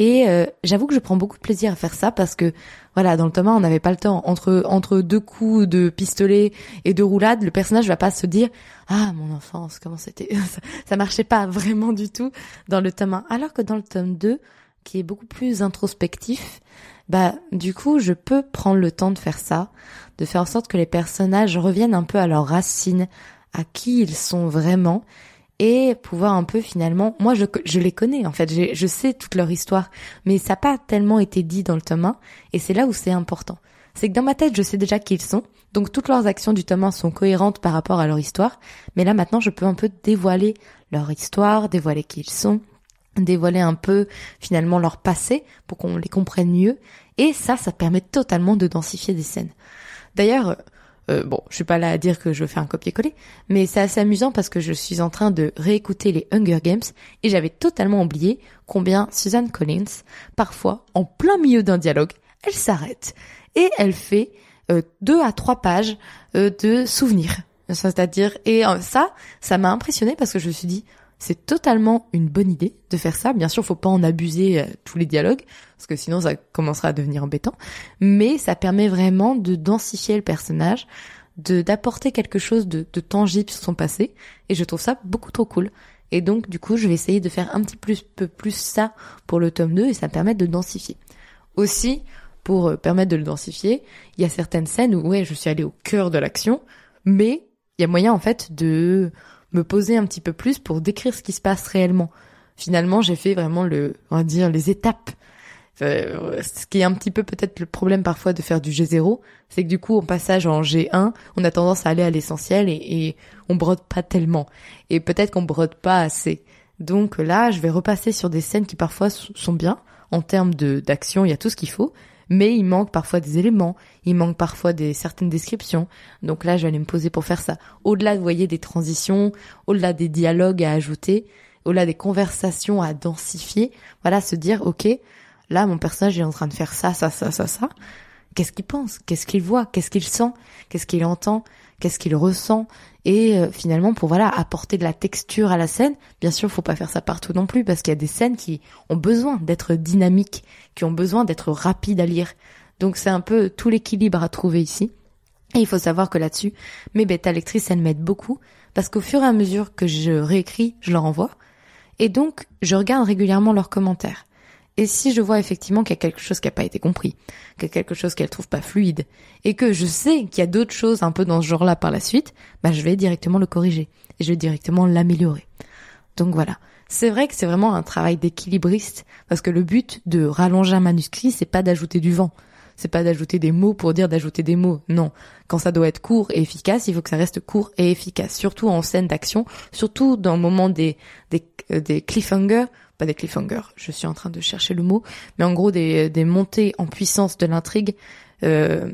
Et 0.00 0.26
euh, 0.30 0.46
j'avoue 0.64 0.86
que 0.86 0.94
je 0.94 0.98
prends 0.98 1.18
beaucoup 1.18 1.36
de 1.36 1.42
plaisir 1.42 1.72
à 1.72 1.76
faire 1.76 1.92
ça 1.92 2.10
parce 2.10 2.34
que 2.34 2.54
voilà, 2.94 3.18
dans 3.18 3.26
le 3.26 3.30
tome 3.30 3.48
1, 3.48 3.56
on 3.56 3.60
n'avait 3.60 3.80
pas 3.80 3.90
le 3.90 3.98
temps. 3.98 4.22
Entre 4.24 4.62
entre 4.64 5.02
deux 5.02 5.20
coups 5.20 5.68
de 5.68 5.90
pistolet 5.90 6.52
et 6.86 6.94
de 6.94 7.02
roulade, 7.02 7.42
le 7.42 7.50
personnage 7.50 7.86
va 7.86 7.98
pas 7.98 8.10
se 8.10 8.26
dire 8.26 8.48
ah 8.88 9.12
mon 9.12 9.34
enfance 9.34 9.78
comment 9.78 9.98
c'était? 9.98 10.34
ça, 10.48 10.62
ça 10.86 10.96
marchait 10.96 11.22
pas 11.22 11.46
vraiment 11.46 11.92
du 11.92 12.08
tout 12.08 12.32
dans 12.66 12.80
le 12.80 12.90
tome 12.90 13.12
1. 13.12 13.26
Alors 13.28 13.52
que 13.52 13.60
dans 13.60 13.76
le 13.76 13.82
tome 13.82 14.16
2, 14.16 14.40
qui 14.84 15.00
est 15.00 15.02
beaucoup 15.02 15.26
plus 15.26 15.60
introspectif, 15.60 16.62
bah 17.10 17.34
du 17.52 17.74
coup 17.74 17.98
je 17.98 18.14
peux 18.14 18.42
prendre 18.42 18.80
le 18.80 18.90
temps 18.90 19.10
de 19.10 19.18
faire 19.18 19.38
ça, 19.38 19.70
de 20.16 20.24
faire 20.24 20.40
en 20.40 20.46
sorte 20.46 20.66
que 20.66 20.78
les 20.78 20.86
personnages 20.86 21.58
reviennent 21.58 21.94
un 21.94 22.04
peu 22.04 22.16
à 22.16 22.26
leurs 22.26 22.46
racines, 22.46 23.06
à 23.52 23.64
qui 23.64 24.00
ils 24.00 24.16
sont 24.16 24.46
vraiment 24.46 25.04
et 25.60 25.94
pouvoir 25.94 26.32
un 26.32 26.42
peu 26.42 26.62
finalement, 26.62 27.14
moi 27.20 27.34
je, 27.34 27.44
je 27.66 27.80
les 27.80 27.92
connais 27.92 28.26
en 28.26 28.32
fait, 28.32 28.50
je, 28.50 28.74
je 28.74 28.86
sais 28.86 29.12
toute 29.12 29.34
leur 29.34 29.50
histoire, 29.50 29.90
mais 30.24 30.38
ça 30.38 30.54
n'a 30.54 30.56
pas 30.56 30.78
tellement 30.78 31.20
été 31.20 31.42
dit 31.42 31.62
dans 31.62 31.74
le 31.74 31.82
tome 31.82 32.06
1, 32.06 32.16
et 32.54 32.58
c'est 32.58 32.72
là 32.72 32.86
où 32.86 32.94
c'est 32.94 33.10
important. 33.10 33.58
C'est 33.94 34.08
que 34.08 34.14
dans 34.14 34.22
ma 34.22 34.34
tête, 34.34 34.56
je 34.56 34.62
sais 34.62 34.78
déjà 34.78 34.98
qui 34.98 35.14
ils 35.14 35.22
sont, 35.22 35.42
donc 35.74 35.92
toutes 35.92 36.08
leurs 36.08 36.26
actions 36.26 36.54
du 36.54 36.64
tome 36.64 36.84
1 36.84 36.92
sont 36.92 37.10
cohérentes 37.10 37.58
par 37.58 37.74
rapport 37.74 38.00
à 38.00 38.06
leur 38.06 38.18
histoire, 38.18 38.58
mais 38.96 39.04
là 39.04 39.12
maintenant 39.12 39.40
je 39.40 39.50
peux 39.50 39.66
un 39.66 39.74
peu 39.74 39.90
dévoiler 40.02 40.54
leur 40.92 41.10
histoire, 41.10 41.68
dévoiler 41.68 42.04
qui 42.04 42.20
ils 42.20 42.30
sont, 42.30 42.62
dévoiler 43.16 43.60
un 43.60 43.74
peu 43.74 44.08
finalement 44.40 44.78
leur 44.78 44.96
passé 44.96 45.44
pour 45.66 45.76
qu'on 45.76 45.98
les 45.98 46.08
comprenne 46.08 46.50
mieux, 46.50 46.78
et 47.18 47.34
ça, 47.34 47.58
ça 47.58 47.70
permet 47.70 48.00
totalement 48.00 48.56
de 48.56 48.66
densifier 48.66 49.12
des 49.12 49.22
scènes. 49.22 49.50
D'ailleurs, 50.14 50.56
euh, 51.10 51.24
bon, 51.24 51.40
je 51.50 51.56
suis 51.56 51.64
pas 51.64 51.78
là 51.78 51.90
à 51.90 51.98
dire 51.98 52.18
que 52.18 52.32
je 52.32 52.44
fais 52.46 52.60
un 52.60 52.66
copier-coller, 52.66 53.14
mais 53.48 53.66
c'est 53.66 53.80
assez 53.80 54.00
amusant 54.00 54.32
parce 54.32 54.48
que 54.48 54.60
je 54.60 54.72
suis 54.72 55.00
en 55.00 55.10
train 55.10 55.30
de 55.30 55.52
réécouter 55.56 56.12
les 56.12 56.28
Hunger 56.30 56.60
Games 56.62 56.80
et 57.22 57.28
j'avais 57.28 57.48
totalement 57.48 58.02
oublié 58.02 58.38
combien 58.66 59.08
Suzanne 59.10 59.50
Collins, 59.50 60.02
parfois, 60.36 60.86
en 60.94 61.04
plein 61.04 61.38
milieu 61.38 61.62
d'un 61.62 61.78
dialogue, 61.78 62.12
elle 62.42 62.52
s'arrête 62.52 63.14
et 63.56 63.68
elle 63.78 63.92
fait 63.92 64.32
euh, 64.70 64.82
deux 65.00 65.20
à 65.20 65.32
trois 65.32 65.60
pages 65.60 65.96
euh, 66.36 66.50
de 66.62 66.86
souvenirs. 66.86 67.36
C'est-à-dire, 67.72 68.36
et 68.46 68.64
ça, 68.80 69.14
ça 69.40 69.56
m'a 69.56 69.70
impressionné 69.70 70.16
parce 70.16 70.32
que 70.32 70.40
je 70.40 70.48
me 70.48 70.52
suis 70.52 70.66
dit, 70.66 70.84
c'est 71.20 71.46
totalement 71.46 72.08
une 72.12 72.28
bonne 72.28 72.50
idée 72.50 72.74
de 72.90 72.96
faire 72.96 73.14
ça. 73.14 73.32
Bien 73.32 73.48
sûr, 73.48 73.64
faut 73.64 73.76
pas 73.76 73.88
en 73.88 74.02
abuser 74.02 74.64
tous 74.84 74.98
les 74.98 75.06
dialogues, 75.06 75.42
parce 75.76 75.86
que 75.86 75.94
sinon 75.94 76.22
ça 76.22 76.34
commencera 76.34 76.88
à 76.88 76.92
devenir 76.92 77.22
embêtant. 77.22 77.54
Mais 78.00 78.38
ça 78.38 78.56
permet 78.56 78.88
vraiment 78.88 79.36
de 79.36 79.54
densifier 79.54 80.16
le 80.16 80.22
personnage, 80.22 80.88
de 81.36 81.62
d'apporter 81.62 82.10
quelque 82.10 82.38
chose 82.38 82.66
de, 82.66 82.86
de 82.92 83.00
tangible 83.00 83.50
sur 83.50 83.62
son 83.62 83.74
passé, 83.74 84.14
et 84.48 84.54
je 84.54 84.64
trouve 84.64 84.80
ça 84.80 84.98
beaucoup 85.04 85.30
trop 85.30 85.44
cool. 85.44 85.70
Et 86.12 86.20
donc, 86.20 86.48
du 86.48 86.58
coup, 86.58 86.76
je 86.76 86.88
vais 86.88 86.94
essayer 86.94 87.20
de 87.20 87.28
faire 87.28 87.54
un 87.54 87.62
petit 87.62 87.76
plus, 87.76 88.02
peu 88.02 88.26
plus 88.26 88.54
ça 88.54 88.94
pour 89.26 89.38
le 89.38 89.50
tome 89.50 89.74
2, 89.74 89.86
et 89.86 89.94
ça 89.94 90.08
me 90.08 90.12
permet 90.12 90.34
de 90.34 90.46
densifier. 90.46 90.96
Aussi, 91.56 92.02
pour 92.42 92.68
euh, 92.68 92.76
permettre 92.76 93.10
de 93.10 93.16
le 93.16 93.22
densifier, 93.22 93.82
il 94.16 94.22
y 94.22 94.24
a 94.24 94.28
certaines 94.28 94.66
scènes 94.66 94.94
où, 94.94 95.06
ouais, 95.06 95.24
je 95.24 95.34
suis 95.34 95.50
allée 95.50 95.64
au 95.64 95.74
cœur 95.84 96.10
de 96.10 96.18
l'action, 96.18 96.62
mais 97.04 97.46
il 97.78 97.82
y 97.82 97.84
a 97.84 97.88
moyen, 97.88 98.12
en 98.12 98.18
fait, 98.18 98.52
de 98.52 99.12
me 99.52 99.64
poser 99.64 99.96
un 99.96 100.04
petit 100.06 100.20
peu 100.20 100.32
plus 100.32 100.58
pour 100.58 100.80
décrire 100.80 101.14
ce 101.14 101.22
qui 101.22 101.32
se 101.32 101.40
passe 101.40 101.66
réellement. 101.66 102.10
Finalement, 102.56 103.02
j'ai 103.02 103.16
fait 103.16 103.34
vraiment 103.34 103.64
le, 103.64 103.94
on 104.10 104.16
va 104.16 104.24
dire, 104.24 104.50
les 104.50 104.70
étapes. 104.70 105.10
Euh, 105.82 106.42
ce 106.42 106.66
qui 106.66 106.80
est 106.80 106.84
un 106.84 106.92
petit 106.92 107.10
peu 107.10 107.22
peut-être 107.22 107.58
le 107.58 107.64
problème 107.64 108.02
parfois 108.02 108.34
de 108.34 108.42
faire 108.42 108.60
du 108.60 108.70
G0, 108.70 109.20
c'est 109.48 109.64
que 109.64 109.68
du 109.68 109.78
coup, 109.78 109.94
au 109.94 110.02
passage 110.02 110.46
en 110.46 110.60
G1, 110.60 111.12
on 111.36 111.44
a 111.44 111.50
tendance 111.50 111.86
à 111.86 111.90
aller 111.90 112.02
à 112.02 112.10
l'essentiel 112.10 112.68
et, 112.68 112.74
et 112.74 113.16
on 113.48 113.56
brode 113.56 113.80
pas 113.82 114.02
tellement. 114.02 114.46
Et 114.90 115.00
peut-être 115.00 115.30
qu'on 115.30 115.42
brode 115.42 115.74
pas 115.74 116.00
assez. 116.00 116.42
Donc 116.80 117.18
là, 117.18 117.50
je 117.50 117.60
vais 117.60 117.70
repasser 117.70 118.12
sur 118.12 118.28
des 118.28 118.40
scènes 118.42 118.66
qui 118.66 118.76
parfois 118.76 119.08
sont 119.10 119.52
bien 119.52 119.78
en 120.10 120.22
termes 120.22 120.54
d'action, 120.54 121.24
il 121.24 121.30
y 121.30 121.32
a 121.32 121.36
tout 121.36 121.50
ce 121.50 121.56
qu'il 121.56 121.70
faut, 121.70 121.92
mais 122.30 122.56
il 122.56 122.64
manque 122.64 122.92
parfois 122.92 123.20
des 123.20 123.36
éléments, 123.38 123.76
il 124.04 124.14
manque 124.14 124.36
parfois 124.36 124.72
des 124.72 124.94
certaines 124.94 125.28
descriptions. 125.28 125.88
Donc 126.22 126.44
là, 126.44 126.56
je 126.56 126.62
vais 126.62 126.68
aller 126.68 126.78
me 126.78 126.84
poser 126.84 127.10
pour 127.10 127.24
faire 127.24 127.40
ça. 127.40 127.58
Au-delà, 127.84 128.14
vous 128.14 128.22
voyez, 128.22 128.46
des 128.46 128.58
transitions, 128.58 129.32
au-delà 129.66 129.92
des 129.92 130.08
dialogues 130.08 130.62
à 130.62 130.72
ajouter, 130.72 131.26
au-delà 131.64 131.84
des 131.84 131.94
conversations 131.94 132.80
à 132.80 132.94
densifier, 132.94 133.72
voilà, 134.02 134.20
se 134.20 134.36
dire, 134.36 134.62
ok, 134.64 134.88
là, 135.50 135.66
mon 135.66 135.76
personnage 135.76 136.18
est 136.18 136.24
en 136.24 136.30
train 136.30 136.46
de 136.46 136.54
faire 136.54 136.72
ça, 136.72 136.94
ça, 136.94 137.10
ça, 137.10 137.32
ça, 137.32 137.46
ça. 137.46 137.68
Qu'est-ce 138.36 138.52
qu'il 138.52 138.64
pense? 138.64 139.00
Qu'est-ce 139.00 139.26
qu'il 139.26 139.42
voit? 139.42 139.66
Qu'est-ce 139.66 139.90
qu'il 139.90 140.04
sent? 140.04 140.30
Qu'est-ce 140.68 140.86
qu'il 140.86 141.04
entend? 141.04 141.44
Qu'est-ce 141.80 141.98
qu'il 141.98 142.14
ressent 142.14 142.68
Et 143.04 143.38
euh, 143.38 143.50
finalement, 143.50 143.94
pour 143.94 144.08
voilà 144.08 144.28
apporter 144.28 144.78
de 144.78 144.84
la 144.84 144.92
texture 144.92 145.50
à 145.50 145.56
la 145.56 145.66
scène. 145.66 145.94
Bien 146.20 146.30
sûr, 146.30 146.50
faut 146.50 146.62
pas 146.62 146.76
faire 146.76 146.90
ça 146.90 147.00
partout 147.00 147.32
non 147.32 147.46
plus 147.46 147.64
parce 147.64 147.82
qu'il 147.82 147.90
y 147.90 147.96
a 147.96 147.96
des 147.96 148.06
scènes 148.06 148.36
qui 148.36 148.60
ont 148.90 148.96
besoin 148.96 149.38
d'être 149.38 149.74
dynamiques, 149.74 150.44
qui 150.74 150.84
ont 150.84 150.92
besoin 150.92 151.24
d'être 151.24 151.50
rapides 151.50 152.00
à 152.00 152.06
lire. 152.06 152.34
Donc 152.78 152.96
c'est 152.96 153.10
un 153.10 153.20
peu 153.20 153.50
tout 153.50 153.70
l'équilibre 153.70 154.22
à 154.22 154.28
trouver 154.28 154.62
ici. 154.62 154.92
Et 155.54 155.58
il 155.58 155.66
faut 155.66 155.78
savoir 155.78 156.10
que 156.10 156.18
là-dessus, 156.18 156.52
mes 156.94 157.06
bêta 157.06 157.32
lectrices, 157.32 157.70
elles 157.70 157.80
m'aident 157.80 158.04
beaucoup 158.04 158.38
parce 158.74 158.88
qu'au 158.88 159.00
fur 159.00 159.22
et 159.22 159.26
à 159.26 159.32
mesure 159.32 159.74
que 159.74 159.86
je 159.86 160.12
réécris, 160.12 160.76
je 160.80 160.92
leur 160.92 161.04
envoie. 161.04 161.30
Et 161.98 162.08
donc, 162.08 162.46
je 162.62 162.76
regarde 162.76 163.06
régulièrement 163.06 163.52
leurs 163.52 163.68
commentaires. 163.68 164.26
Et 164.80 164.86
si 164.86 165.12
je 165.12 165.20
vois 165.20 165.38
effectivement 165.38 165.84
qu'il 165.84 165.92
y 165.92 165.98
a 165.98 166.00
quelque 166.00 166.22
chose 166.22 166.40
qui 166.40 166.48
n'a 166.48 166.52
pas 166.52 166.64
été 166.64 166.78
compris, 166.78 167.14
qu'il 167.58 167.64
y 167.64 167.66
a 167.66 167.68
quelque 167.68 167.94
chose 167.94 168.14
qu'elle 168.14 168.30
trouve 168.30 168.48
pas 168.48 168.62
fluide, 168.62 169.04
et 169.44 169.52
que 169.52 169.74
je 169.74 169.84
sais 169.84 170.24
qu'il 170.24 170.38
y 170.38 170.40
a 170.40 170.46
d'autres 170.46 170.72
choses 170.72 171.02
un 171.02 171.12
peu 171.12 171.26
dans 171.26 171.42
ce 171.42 171.46
genre-là 171.46 171.76
par 171.76 171.90
la 171.90 172.00
suite, 172.00 172.32
bah 172.62 172.72
je 172.72 172.80
vais 172.80 172.96
directement 172.96 173.38
le 173.38 173.44
corriger 173.44 173.90
et 174.18 174.24
je 174.24 174.30
vais 174.30 174.38
directement 174.38 174.86
l'améliorer. 174.86 175.46
Donc 176.16 176.34
voilà. 176.34 176.56
C'est 176.88 177.10
vrai 177.10 177.28
que 177.28 177.34
c'est 177.34 177.44
vraiment 177.44 177.74
un 177.74 177.82
travail 177.82 178.16
d'équilibriste 178.16 179.04
parce 179.28 179.42
que 179.42 179.50
le 179.50 179.64
but 179.64 180.00
de 180.06 180.24
rallonger 180.24 180.76
un 180.76 180.80
manuscrit, 180.80 181.30
c'est 181.30 181.44
pas 181.44 181.62
d'ajouter 181.62 182.00
du 182.00 182.14
vent. 182.14 182.30
C'est 182.76 182.88
pas 182.88 183.04
d'ajouter 183.04 183.38
des 183.38 183.52
mots 183.52 183.74
pour 183.74 183.92
dire 183.92 184.08
d'ajouter 184.08 184.42
des 184.42 184.56
mots. 184.56 184.80
Non. 184.88 185.12
Quand 185.46 185.58
ça 185.58 185.72
doit 185.72 185.88
être 185.88 186.00
court 186.00 186.30
et 186.30 186.40
efficace, 186.40 186.88
il 186.88 186.94
faut 186.94 187.02
que 187.02 187.10
ça 187.10 187.18
reste 187.18 187.40
court 187.40 187.70
et 187.76 187.90
efficace. 187.90 188.34
Surtout 188.34 188.70
en 188.70 188.80
scène 188.80 189.08
d'action. 189.08 189.44
Surtout 189.72 190.16
dans 190.16 190.36
le 190.36 190.40
moment 190.40 190.70
des, 190.70 190.96
des, 191.30 191.44
euh, 191.70 191.80
des 191.80 192.00
cliffhangers 192.00 192.64
pas 193.00 193.06
des 193.06 193.14
cliffhangers, 193.14 193.62
je 193.76 193.92
suis 193.92 194.06
en 194.06 194.12
train 194.12 194.28
de 194.28 194.40
chercher 194.40 194.74
le 194.74 194.82
mot, 194.82 195.02
mais 195.38 195.44
en 195.46 195.54
gros 195.54 195.70
des, 195.70 196.10
des 196.10 196.26
montées 196.26 196.74
en 196.76 196.86
puissance 196.86 197.38
de 197.38 197.46
l'intrigue. 197.46 197.96
Euh, 198.42 198.92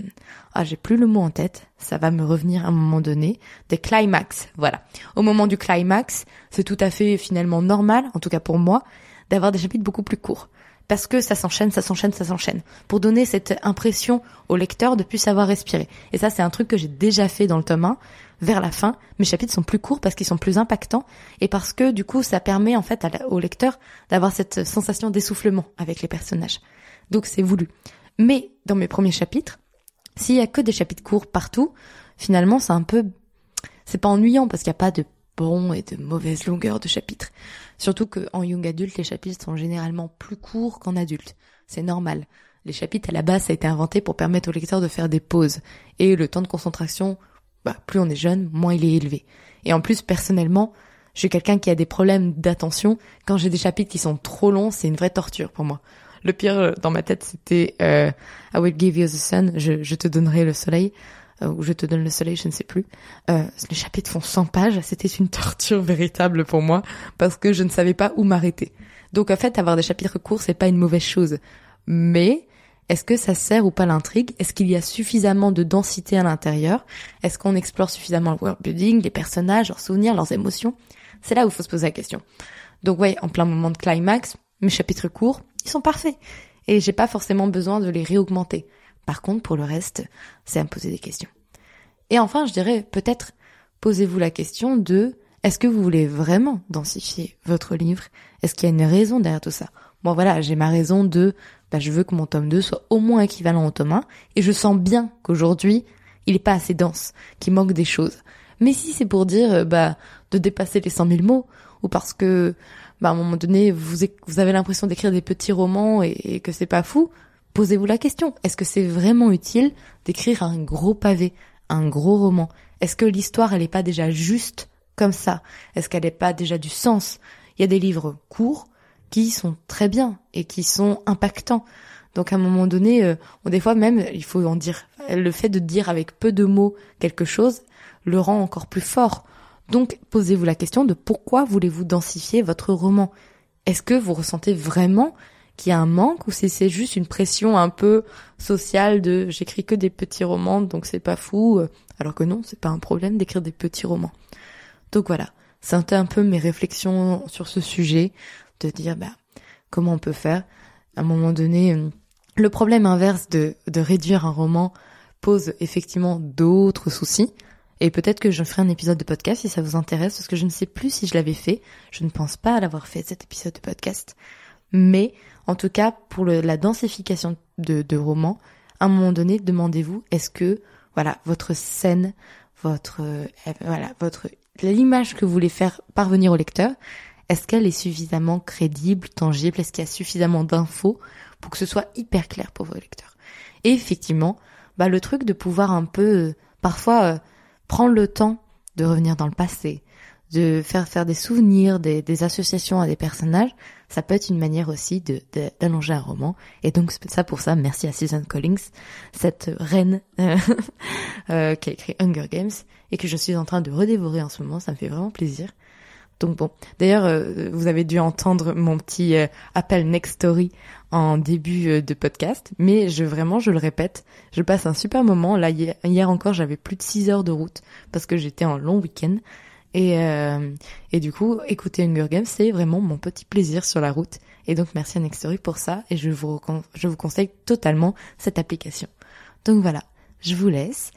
ah, 0.55 0.63
j'ai 0.63 0.77
plus 0.77 0.97
le 0.97 1.09
mot 1.09 1.21
en 1.21 1.31
tête, 1.31 1.67
ça 1.77 1.99
va 1.99 2.13
me 2.13 2.25
revenir 2.25 2.65
à 2.65 2.69
un 2.69 2.71
moment 2.71 3.01
donné. 3.01 3.41
Des 3.69 3.79
climax, 3.79 4.49
voilà. 4.57 4.83
Au 5.17 5.23
moment 5.23 5.49
du 5.49 5.59
climax, 5.59 6.25
c'est 6.51 6.63
tout 6.63 6.77
à 6.79 6.91
fait 6.91 7.17
finalement 7.17 7.63
normal, 7.63 8.05
en 8.15 8.21
tout 8.21 8.29
cas 8.29 8.39
pour 8.39 8.61
moi, 8.61 8.85
d'avoir 9.29 9.51
des 9.51 9.59
chapitres 9.59 9.83
beaucoup 9.83 10.05
plus 10.05 10.17
courts. 10.17 10.49
Parce 10.89 11.07
que 11.07 11.21
ça 11.21 11.35
s'enchaîne, 11.35 11.73
ça 11.73 11.83
s'enchaîne, 11.83 12.13
ça 12.13 12.25
s'enchaîne. 12.25 12.63
Pour 12.87 13.01
donner 13.01 13.25
cette 13.25 13.59
impression 13.63 14.23
au 14.49 14.57
lecteur 14.57 14.97
de 14.97 15.03
plus 15.03 15.19
savoir 15.19 15.49
respirer. 15.49 15.89
Et 16.13 16.19
ça, 16.19 16.31
c'est 16.31 16.43
un 16.43 16.51
truc 16.51 16.69
que 16.69 16.77
j'ai 16.77 16.89
déjà 16.89 17.29
fait 17.29 17.47
dans 17.47 17.57
le 17.57 17.65
tome 17.65 17.85
1 17.85 17.99
vers 18.41 18.61
la 18.61 18.71
fin, 18.71 18.97
mes 19.19 19.25
chapitres 19.25 19.53
sont 19.53 19.63
plus 19.63 19.79
courts 19.79 20.01
parce 20.01 20.15
qu'ils 20.15 20.27
sont 20.27 20.37
plus 20.37 20.59
impactants 20.59 21.05
et 21.41 21.49
parce 21.49 21.73
que 21.73 21.91
du 21.91 22.05
coup 22.05 22.23
ça 22.23 22.41
permet 22.41 22.77
en 22.77 22.83
fait 22.83 23.07
au 23.29 23.39
lecteur 23.39 23.79
d'avoir 24.11 24.33
cette 24.33 24.65
sensation 24.65 25.11
d'essoufflement 25.11 25.65
avec 25.79 26.03
les 26.03 26.09
personnages. 26.09 26.61
Donc 27.11 27.27
c'est 27.27 27.43
voulu. 27.43 27.69
Mais 28.19 28.51
dans 28.67 28.75
mes 28.75 28.89
premiers 28.89 29.13
chapitres, 29.13 29.59
s'il 30.17 30.37
y 30.37 30.41
a 30.41 30.47
que 30.47 30.61
des 30.61 30.73
chapitres 30.73 31.03
courts 31.03 31.27
partout, 31.27 31.73
finalement 32.17 32.59
c'est 32.59 32.73
un 32.73 32.83
peu, 32.83 33.05
c'est 33.85 33.99
pas 33.99 34.09
ennuyant 34.09 34.49
parce 34.49 34.63
qu'il 34.63 34.71
n'y 34.71 34.77
a 34.77 34.79
pas 34.79 34.91
de 34.91 35.05
bon 35.37 35.73
et 35.73 35.83
de 35.83 35.97
mauvaise 36.03 36.47
longueur 36.47 36.81
de 36.81 36.89
chapitres. 36.89 37.31
Surtout 37.79 38.07
qu'en 38.07 38.43
young 38.43 38.67
adulte, 38.67 38.97
les 38.97 39.05
chapitres 39.05 39.45
sont 39.45 39.57
généralement 39.57 40.09
plus 40.19 40.37
courts 40.37 40.79
qu'en 40.79 40.97
adulte. 40.97 41.37
C'est 41.67 41.83
normal. 41.83 42.27
Les 42.65 42.73
chapitres 42.73 43.11
à 43.11 43.13
la 43.13 43.23
base, 43.23 43.45
ça 43.45 43.53
a 43.53 43.55
été 43.55 43.67
inventé 43.67 44.01
pour 44.01 44.17
permettre 44.17 44.49
au 44.49 44.53
lecteur 44.53 44.81
de 44.81 44.89
faire 44.89 45.09
des 45.09 45.21
pauses. 45.21 45.61
Et 45.99 46.17
le 46.17 46.29
temps 46.29 46.43
de 46.43 46.49
concentration 46.49 47.17
bah, 47.67 47.77
plus 47.85 47.99
on 47.99 48.09
est 48.09 48.15
jeune, 48.15 48.49
moins 48.53 48.75
il 48.75 48.85
est 48.85 48.95
élevé. 48.95 49.25
Et 49.65 49.73
en 49.73 49.81
plus, 49.81 50.01
personnellement, 50.01 50.73
je 51.15 51.19
suis 51.19 51.29
quelqu'un 51.29 51.59
qui 51.59 51.69
a 51.69 51.75
des 51.75 51.85
problèmes 51.85 52.33
d'attention. 52.33 52.97
Quand 53.27 53.39
j'ai 53.39 53.51
des 53.51 53.57
chapitres 53.57 53.91
qui 53.91 53.99
sont 53.99 54.17
trop 54.17 54.53
longs, 54.53 54.71
c'est 54.71 54.87
une 54.87 54.95
vraie 54.95 55.11
torture 55.11 55.51
pour 55.51 55.65
moi. 55.65 55.81
Le 56.23 56.33
pire 56.33 56.57
euh, 56.57 56.73
dans 56.81 56.93
ma 56.93 57.03
tête, 57.03 57.25
c'était 57.25 57.75
euh, 57.83 58.13
I 58.55 58.59
will 58.59 58.75
give 58.79 58.97
you 58.97 59.07
the 59.07 59.11
sun, 59.11 59.53
je, 59.57 59.83
je 59.83 59.95
te 59.97 60.07
donnerai 60.07 60.45
le 60.45 60.53
soleil, 60.53 60.93
ou 61.43 61.63
je 61.63 61.73
te 61.73 61.87
donne 61.87 62.05
le 62.05 62.11
soleil, 62.11 62.37
je 62.37 62.49
ne 62.49 62.53
sais 62.53 62.65
plus. 62.65 62.87
Euh, 63.31 63.45
les 63.69 63.77
chapitres 63.77 64.11
font 64.11 64.21
100 64.21 64.47
pages, 64.47 64.81
c'était 64.83 65.09
une 65.09 65.29
torture 65.31 65.83
véritable 65.83 66.45
pour 66.45 66.63
moi, 66.63 66.83
parce 67.19 67.37
que 67.37 67.53
je 67.53 67.63
ne 67.63 67.69
savais 67.69 67.95
pas 67.95 68.13
où 68.17 68.25
m'arrêter. 68.25 68.73
Donc 69.13 69.31
en 69.31 69.37
fait, 69.37 69.59
avoir 69.59 69.77
des 69.77 69.83
chapitres 69.83 70.19
courts, 70.19 70.43
c'est 70.43 70.55
pas 70.55 70.69
une 70.69 70.77
mauvaise 70.77 71.03
chose. 71.03 71.39
Mais 71.87 72.47
est-ce 72.89 73.05
que 73.05 73.17
ça 73.17 73.35
sert 73.35 73.67
ou 73.67 73.71
pas 73.71 73.87
l'intrigue? 73.87 74.35
Est-ce 74.39 74.55
qu'il 74.55 74.69
y 74.69 74.77
a 74.77 74.81
suffisamment 74.81 75.53
de 75.53 75.63
densité 75.63 76.19
à 76.19 76.23
l'intérieur? 76.23 76.87
Est-ce 77.23 77.39
qu'on 77.39 77.57
explore 77.57 77.91
suffisamment 77.91 78.33
le 78.33 78.39
world 78.41 78.59
building, 78.63 79.03
les 79.03 79.11
personnages, 79.11 79.69
leurs 79.69 79.81
souvenirs, 79.81 80.15
leurs 80.15 80.33
émotions? 80.33 80.75
C'est 81.23 81.35
là 81.35 81.45
où 81.45 81.49
il 81.49 81.53
faut 81.53 81.63
se 81.63 81.69
poser 81.69 81.87
la 81.87 81.93
question. 81.93 82.21
Donc 82.83 83.01
ouais, 83.01 83.17
en 83.23 83.29
plein 83.29 83.45
moment 83.45 83.71
de 83.71 83.77
climax, 83.77 84.37
mes 84.61 84.69
chapitres 84.69 85.09
courts, 85.09 85.41
ils 85.65 85.71
sont 85.71 85.81
parfaits. 85.81 86.17
Et 86.69 86.81
j'ai 86.81 86.93
pas 86.93 87.09
forcément 87.09 87.49
besoin 87.49 87.81
de 87.81 87.89
les 87.89 88.03
réaugmenter. 88.03 88.67
Par 89.07 89.23
contre, 89.23 89.43
pour 89.43 89.57
le 89.57 89.65
reste, 89.65 90.05
c'est 90.45 90.59
à 90.59 90.65
me 90.65 90.69
poser 90.69 90.91
des 90.91 90.99
questions. 90.99 91.31
Et 92.11 92.19
enfin, 92.19 92.47
je 92.47 92.53
dirais 92.53 92.87
peut-être 92.91 93.33
posez-vous 93.81 94.19
la 94.19 94.31
question 94.31 94.77
de 94.77 95.17
est-ce 95.43 95.59
que 95.59 95.67
vous 95.69 95.83
voulez 95.83 96.07
vraiment 96.07 96.61
densifier 96.71 97.37
votre 97.45 97.77
livre? 97.77 98.03
Est-ce 98.43 98.55
qu'il 98.55 98.69
y 98.69 98.73
a 98.73 98.75
une 98.75 98.91
raison 98.91 99.21
derrière 99.21 99.41
tout 99.41 99.51
ça? 99.51 99.71
Moi 100.03 100.13
voilà, 100.13 100.41
j'ai 100.41 100.57
ma 100.57 100.69
raison 100.69 101.05
de 101.05 101.35
bah, 101.71 101.79
je 101.79 101.91
veux 101.91 102.05
que 102.05 102.15
mon 102.15 102.27
tome 102.27 102.49
2 102.49 102.61
soit 102.61 102.83
au 102.91 103.01
moins 103.01 103.21
équivalent 103.21 103.67
au 103.67 103.71
tome 103.71 103.93
1, 103.93 104.05
et 104.37 104.43
je 104.43 104.53
sens 104.53 104.77
bien 104.77 105.11
qu'aujourd'hui, 105.23 105.85
il 106.27 106.37
est 106.37 106.41
pas 106.41 106.53
assez 106.53 106.75
dense, 106.75 107.13
qu'il 107.41 107.53
manque 107.53 107.73
des 107.73 107.85
choses. 107.85 108.19
Mais 108.61 108.73
si 108.73 108.93
c'est 108.93 109.07
pour 109.07 109.27
dire, 109.27 109.53
euh, 109.53 109.65
bah, 109.65 109.97
de 110.31 110.39
dépasser 110.39 110.81
les 110.81 110.91
100 110.91 111.09
000 111.09 111.23
mots, 111.23 111.47
ou 111.83 111.89
parce 111.89 112.13
que, 112.13 112.55
bah, 113.01 113.11
à 113.11 113.13
un 113.13 113.17
moment 113.17 113.37
donné, 113.37 113.71
vous, 113.71 114.07
vous 114.27 114.41
avez 114.41 114.53
l'impression 114.53 114.87
d'écrire 114.87 115.11
des 115.11 115.21
petits 115.23 115.53
romans 115.53 116.03
et, 116.03 116.17
et 116.25 116.41
que 116.41 116.53
c'est 116.53 116.67
pas 116.67 116.83
fou, 116.83 117.11
posez-vous 117.57 117.87
la 117.87 117.97
question. 117.97 118.35
Est-ce 118.43 118.57
que 118.57 118.67
c'est 118.67 118.87
vraiment 118.87 119.33
utile 119.33 119.73
d'écrire 120.05 120.43
un 120.43 120.59
gros 120.59 120.93
pavé, 120.93 121.33
un 121.71 121.89
gros 121.89 122.19
roman? 122.19 122.51
Est-ce 122.83 122.97
que 122.97 123.07
l'histoire, 123.07 123.55
elle 123.55 123.63
est 123.63 123.69
pas 123.69 123.83
déjà 123.83 124.11
juste 124.11 124.69
comme 124.95 125.13
ça? 125.13 125.43
Est-ce 125.75 125.89
qu'elle 125.89 126.03
n'est 126.03 126.11
pas 126.11 126.35
déjà 126.35 126.59
du 126.59 126.69
sens? 126.69 127.19
Il 127.57 127.63
y 127.63 127.65
a 127.65 127.69
des 127.69 127.79
livres 127.79 128.19
courts, 128.29 128.67
qui 129.09 129.31
sont 129.31 129.57
très 129.69 129.89
bien 129.89 130.19
et 130.35 130.45
qui 130.45 130.65
sont 130.65 131.01
impactants. 131.07 131.65
Donc 132.15 132.31
à 132.35 132.37
un 132.37 132.39
moment 132.39 132.67
donné, 132.67 133.03
euh, 133.03 133.15
des 133.47 133.61
fois 133.61 133.75
même, 133.75 134.05
il 134.13 134.25
faut 134.25 134.45
en 134.45 134.57
dire, 134.57 134.85
le 135.09 135.31
fait 135.31 135.49
de 135.49 135.59
dire 135.59 135.89
avec 135.89 136.19
peu 136.19 136.33
de 136.33 136.45
mots 136.45 136.75
quelque 136.99 137.25
chose 137.25 137.63
le 138.05 138.21
rend 138.21 138.43
encore 138.43 138.67
plus 138.67 138.83
fort. 138.83 139.25
Donc 139.71 139.99
posez-vous 140.11 140.45
la 140.45 140.55
question 140.55 140.85
de 140.85 140.93
pourquoi 140.93 141.45
voulez-vous 141.45 141.85
densifier 141.85 142.43
votre 142.43 142.75
roman? 142.75 143.13
Est-ce 143.65 143.83
que 143.83 143.95
vous 143.95 144.13
ressentez 144.13 144.53
vraiment 144.53 145.15
qu'il 145.57 145.71
y 145.71 145.73
a 145.73 145.79
un 145.79 145.87
manque 145.87 146.27
ou 146.27 146.31
si 146.31 146.49
c'est 146.49 146.69
juste 146.69 146.97
une 146.97 147.07
pression 147.07 147.57
un 147.57 147.69
peu 147.69 148.05
sociale 148.39 149.01
de 149.01 149.29
j'écris 149.31 149.65
que 149.65 149.75
des 149.75 149.91
petits 149.91 150.25
romans 150.25 150.61
donc 150.61 150.87
c'est 150.87 151.01
pas 151.01 151.17
fou 151.17 151.59
euh, 151.59 151.69
alors 151.99 152.15
que 152.15 152.25
non, 152.25 152.43
c'est 152.45 152.61
pas 152.61 152.69
un 152.69 152.79
problème 152.79 153.17
d'écrire 153.17 153.43
des 153.43 153.53
petits 153.53 153.87
romans. 153.87 154.13
Donc 154.93 155.09
voilà, 155.09 155.31
c'était 155.61 155.95
un 155.95 156.07
peu 156.07 156.23
mes 156.23 156.39
réflexions 156.39 157.27
sur 157.29 157.49
ce 157.49 157.61
sujet 157.61 158.13
de 158.61 158.71
dire 158.71 158.97
bah 158.97 159.13
comment 159.71 159.95
on 159.95 159.99
peut 159.99 160.13
faire. 160.13 160.45
À 160.97 161.01
un 161.01 161.05
moment 161.05 161.33
donné, 161.33 161.75
euh, 161.75 161.89
le 162.37 162.51
problème 162.51 162.87
inverse 162.87 163.29
de, 163.29 163.55
de 163.67 163.81
réduire 163.81 164.27
un 164.27 164.31
roman 164.31 164.73
pose 165.21 165.55
effectivement 165.61 166.19
d'autres 166.21 166.91
soucis. 166.91 167.33
Et 167.81 167.91
peut-être 167.91 168.21
que 168.21 168.31
je 168.31 168.43
ferai 168.45 168.63
un 168.63 168.69
épisode 168.71 168.97
de 168.97 169.05
podcast 169.05 169.43
si 169.43 169.51
ça 169.51 169.61
vous 169.61 169.77
intéresse, 169.77 170.17
parce 170.17 170.29
que 170.29 170.37
je 170.37 170.47
ne 170.47 170.51
sais 170.51 170.65
plus 170.65 170.91
si 170.91 171.07
je 171.07 171.15
l'avais 171.15 171.35
fait. 171.35 171.61
Je 171.91 172.05
ne 172.05 172.11
pense 172.11 172.39
pas 172.39 172.59
l'avoir 172.61 172.87
fait 172.87 173.07
cet 173.07 173.25
épisode 173.25 173.53
de 173.53 173.61
podcast. 173.61 174.17
Mais 174.73 175.13
en 175.47 175.55
tout 175.55 175.69
cas, 175.69 175.93
pour 175.93 176.25
le, 176.25 176.41
la 176.41 176.57
densification 176.57 177.37
de, 177.59 177.83
de 177.83 177.97
romans, 177.97 178.39
à 178.81 178.87
un 178.87 178.89
moment 178.89 179.13
donné, 179.13 179.39
demandez-vous 179.39 180.05
est-ce 180.11 180.31
que 180.31 180.61
voilà 180.95 181.19
votre 181.25 181.55
scène, 181.55 182.13
votre 182.63 183.01
euh, 183.01 183.27
voilà 183.61 183.93
votre 184.01 184.29
l'image 184.63 185.15
que 185.15 185.25
vous 185.25 185.33
voulez 185.33 185.49
faire 185.49 185.81
parvenir 185.95 186.33
au 186.33 186.37
lecteur, 186.37 186.73
est-ce 187.29 187.47
qu'elle 187.47 187.67
est 187.67 187.71
suffisamment 187.71 188.41
crédible, 188.41 189.09
tangible? 189.09 189.61
Est-ce 189.61 189.73
qu'il 189.73 189.83
y 189.83 189.87
a 189.87 189.91
suffisamment 189.91 190.45
d'infos 190.45 190.99
pour 191.41 191.51
que 191.51 191.59
ce 191.59 191.67
soit 191.67 191.91
hyper 191.97 192.29
clair 192.29 192.53
pour 192.53 192.67
vos 192.67 192.75
lecteurs? 192.75 193.17
Et 193.65 193.73
effectivement, 193.73 194.37
bah, 194.79 194.89
le 194.89 195.01
truc 195.01 195.25
de 195.25 195.33
pouvoir 195.33 195.73
un 195.73 195.85
peu, 195.85 196.03
euh, 196.03 196.35
parfois, 196.63 197.03
euh, 197.03 197.19
prendre 197.67 197.95
le 197.95 198.07
temps 198.07 198.43
de 198.77 198.85
revenir 198.85 199.17
dans 199.17 199.27
le 199.27 199.33
passé, 199.33 199.83
de 200.33 200.63
faire 200.63 200.87
faire 200.87 201.07
des 201.07 201.15
souvenirs, 201.15 201.81
des, 201.81 202.03
des, 202.03 202.23
associations 202.23 202.81
à 202.81 202.87
des 202.87 202.97
personnages, 202.97 203.55
ça 203.89 204.03
peut 204.03 204.15
être 204.15 204.29
une 204.29 204.39
manière 204.39 204.69
aussi 204.69 205.01
de 205.01 205.21
d'allonger 205.61 205.95
un 205.95 206.01
roman. 206.01 206.37
Et 206.63 206.71
donc 206.71 206.93
ça 207.07 207.25
pour 207.25 207.41
ça, 207.41 207.57
merci 207.57 207.87
à 207.87 207.93
Susan 207.93 208.23
Collins, 208.27 208.71
cette 209.13 209.51
reine 209.59 210.01
euh, 211.31 211.55
qui 211.55 211.71
a 211.71 211.73
écrit 211.73 211.97
Hunger 212.01 212.29
Games 212.31 212.51
et 212.91 212.97
que 212.97 213.09
je 213.09 213.17
suis 213.17 213.37
en 213.37 213.45
train 213.45 213.61
de 213.61 213.71
redévorer 213.71 214.23
en 214.23 214.29
ce 214.29 214.43
moment. 214.43 214.61
Ça 214.61 214.73
me 214.73 214.77
fait 214.77 214.89
vraiment 214.89 215.11
plaisir. 215.11 215.51
Donc 216.19 216.37
bon, 216.37 216.51
d'ailleurs, 216.79 217.05
euh, 217.05 217.51
vous 217.53 217.67
avez 217.67 217.85
dû 217.85 217.99
entendre 217.99 218.55
mon 218.55 218.79
petit 218.79 219.17
euh, 219.17 219.27
appel 219.55 219.89
Next 219.89 220.15
Story 220.15 220.51
en 220.91 221.19
début 221.19 221.69
euh, 221.69 221.83
de 221.83 221.93
podcast, 221.93 222.53
mais 222.59 222.89
je 222.89 223.05
vraiment, 223.05 223.39
je 223.39 223.51
le 223.51 223.59
répète, 223.59 224.05
je 224.33 224.41
passe 224.43 224.65
un 224.65 224.73
super 224.73 225.05
moment. 225.05 225.37
Là, 225.37 225.51
hier, 225.51 226.11
encore, 226.11 226.33
j'avais 226.33 226.57
plus 226.57 226.77
de 226.77 226.83
6 226.83 227.11
heures 227.11 227.25
de 227.25 227.33
route 227.33 227.61
parce 227.93 228.07
que 228.07 228.17
j'étais 228.17 228.47
en 228.47 228.57
long 228.57 228.79
week-end 228.79 229.17
Et, 229.77 229.99
euh, 229.99 230.55
et 230.91 231.01
du 231.01 231.13
coup, 231.13 231.39
écouter 231.49 231.85
Hunger 231.85 232.07
Games, 232.11 232.25
c'est 232.25 232.51
vraiment 232.51 232.81
mon 232.81 232.97
petit 232.97 233.27
plaisir 233.27 233.63
sur 233.63 233.79
la 233.83 233.93
route. 233.93 234.19
Et 234.47 234.55
donc, 234.55 234.69
merci 234.75 234.97
à 234.97 235.03
Nextory 235.03 235.37
pour 235.37 235.59
ça. 235.59 235.85
Et 235.91 235.99
je 235.99 236.09
vous, 236.09 236.41
je 236.73 236.89
vous 236.89 236.97
conseille 236.97 237.29
totalement 237.45 237.95
cette 238.17 238.39
application. 238.39 238.89
Donc 239.45 239.61
voilà, 239.61 239.83
je 240.21 240.35
vous 240.35 240.49
laisse. 240.49 240.93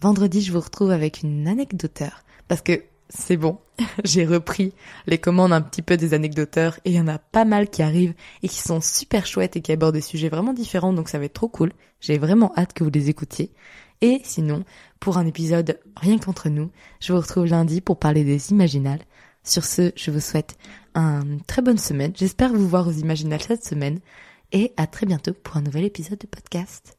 Vendredi, 0.00 0.42
je 0.42 0.50
vous 0.50 0.58
retrouve 0.58 0.90
avec 0.90 1.22
une 1.22 1.46
anecdoteur. 1.46 2.24
Parce 2.48 2.60
que 2.60 2.82
c'est 3.08 3.36
bon, 3.36 3.58
j'ai 4.04 4.26
repris 4.26 4.72
les 5.06 5.18
commandes 5.18 5.52
un 5.52 5.62
petit 5.62 5.82
peu 5.82 5.96
des 5.96 6.12
anecdoteurs 6.12 6.80
et 6.84 6.90
il 6.90 6.96
y 6.96 7.00
en 7.00 7.06
a 7.06 7.18
pas 7.18 7.44
mal 7.44 7.70
qui 7.70 7.82
arrivent 7.82 8.14
et 8.42 8.48
qui 8.48 8.60
sont 8.60 8.80
super 8.80 9.26
chouettes 9.26 9.54
et 9.56 9.60
qui 9.60 9.70
abordent 9.70 9.94
des 9.94 10.00
sujets 10.00 10.28
vraiment 10.28 10.52
différents 10.54 10.92
donc 10.92 11.08
ça 11.08 11.20
va 11.20 11.26
être 11.26 11.34
trop 11.34 11.48
cool. 11.48 11.72
J'ai 12.00 12.18
vraiment 12.18 12.52
hâte 12.56 12.72
que 12.72 12.82
vous 12.82 12.90
les 12.90 13.10
écoutiez. 13.10 13.52
Et 14.04 14.20
sinon, 14.22 14.64
pour 15.00 15.16
un 15.16 15.26
épisode 15.26 15.80
rien 15.96 16.18
qu'entre 16.18 16.50
nous, 16.50 16.70
je 17.00 17.14
vous 17.14 17.20
retrouve 17.20 17.46
lundi 17.46 17.80
pour 17.80 17.98
parler 17.98 18.22
des 18.22 18.50
Imaginales. 18.50 19.00
Sur 19.42 19.64
ce, 19.64 19.92
je 19.96 20.10
vous 20.10 20.20
souhaite 20.20 20.58
une 20.94 21.40
très 21.46 21.62
bonne 21.62 21.78
semaine. 21.78 22.12
J'espère 22.14 22.52
vous 22.52 22.68
voir 22.68 22.86
aux 22.86 22.92
Imaginales 22.92 23.40
cette 23.40 23.64
semaine 23.64 24.00
et 24.52 24.74
à 24.76 24.86
très 24.86 25.06
bientôt 25.06 25.32
pour 25.32 25.56
un 25.56 25.62
nouvel 25.62 25.84
épisode 25.84 26.18
de 26.18 26.26
podcast. 26.26 26.98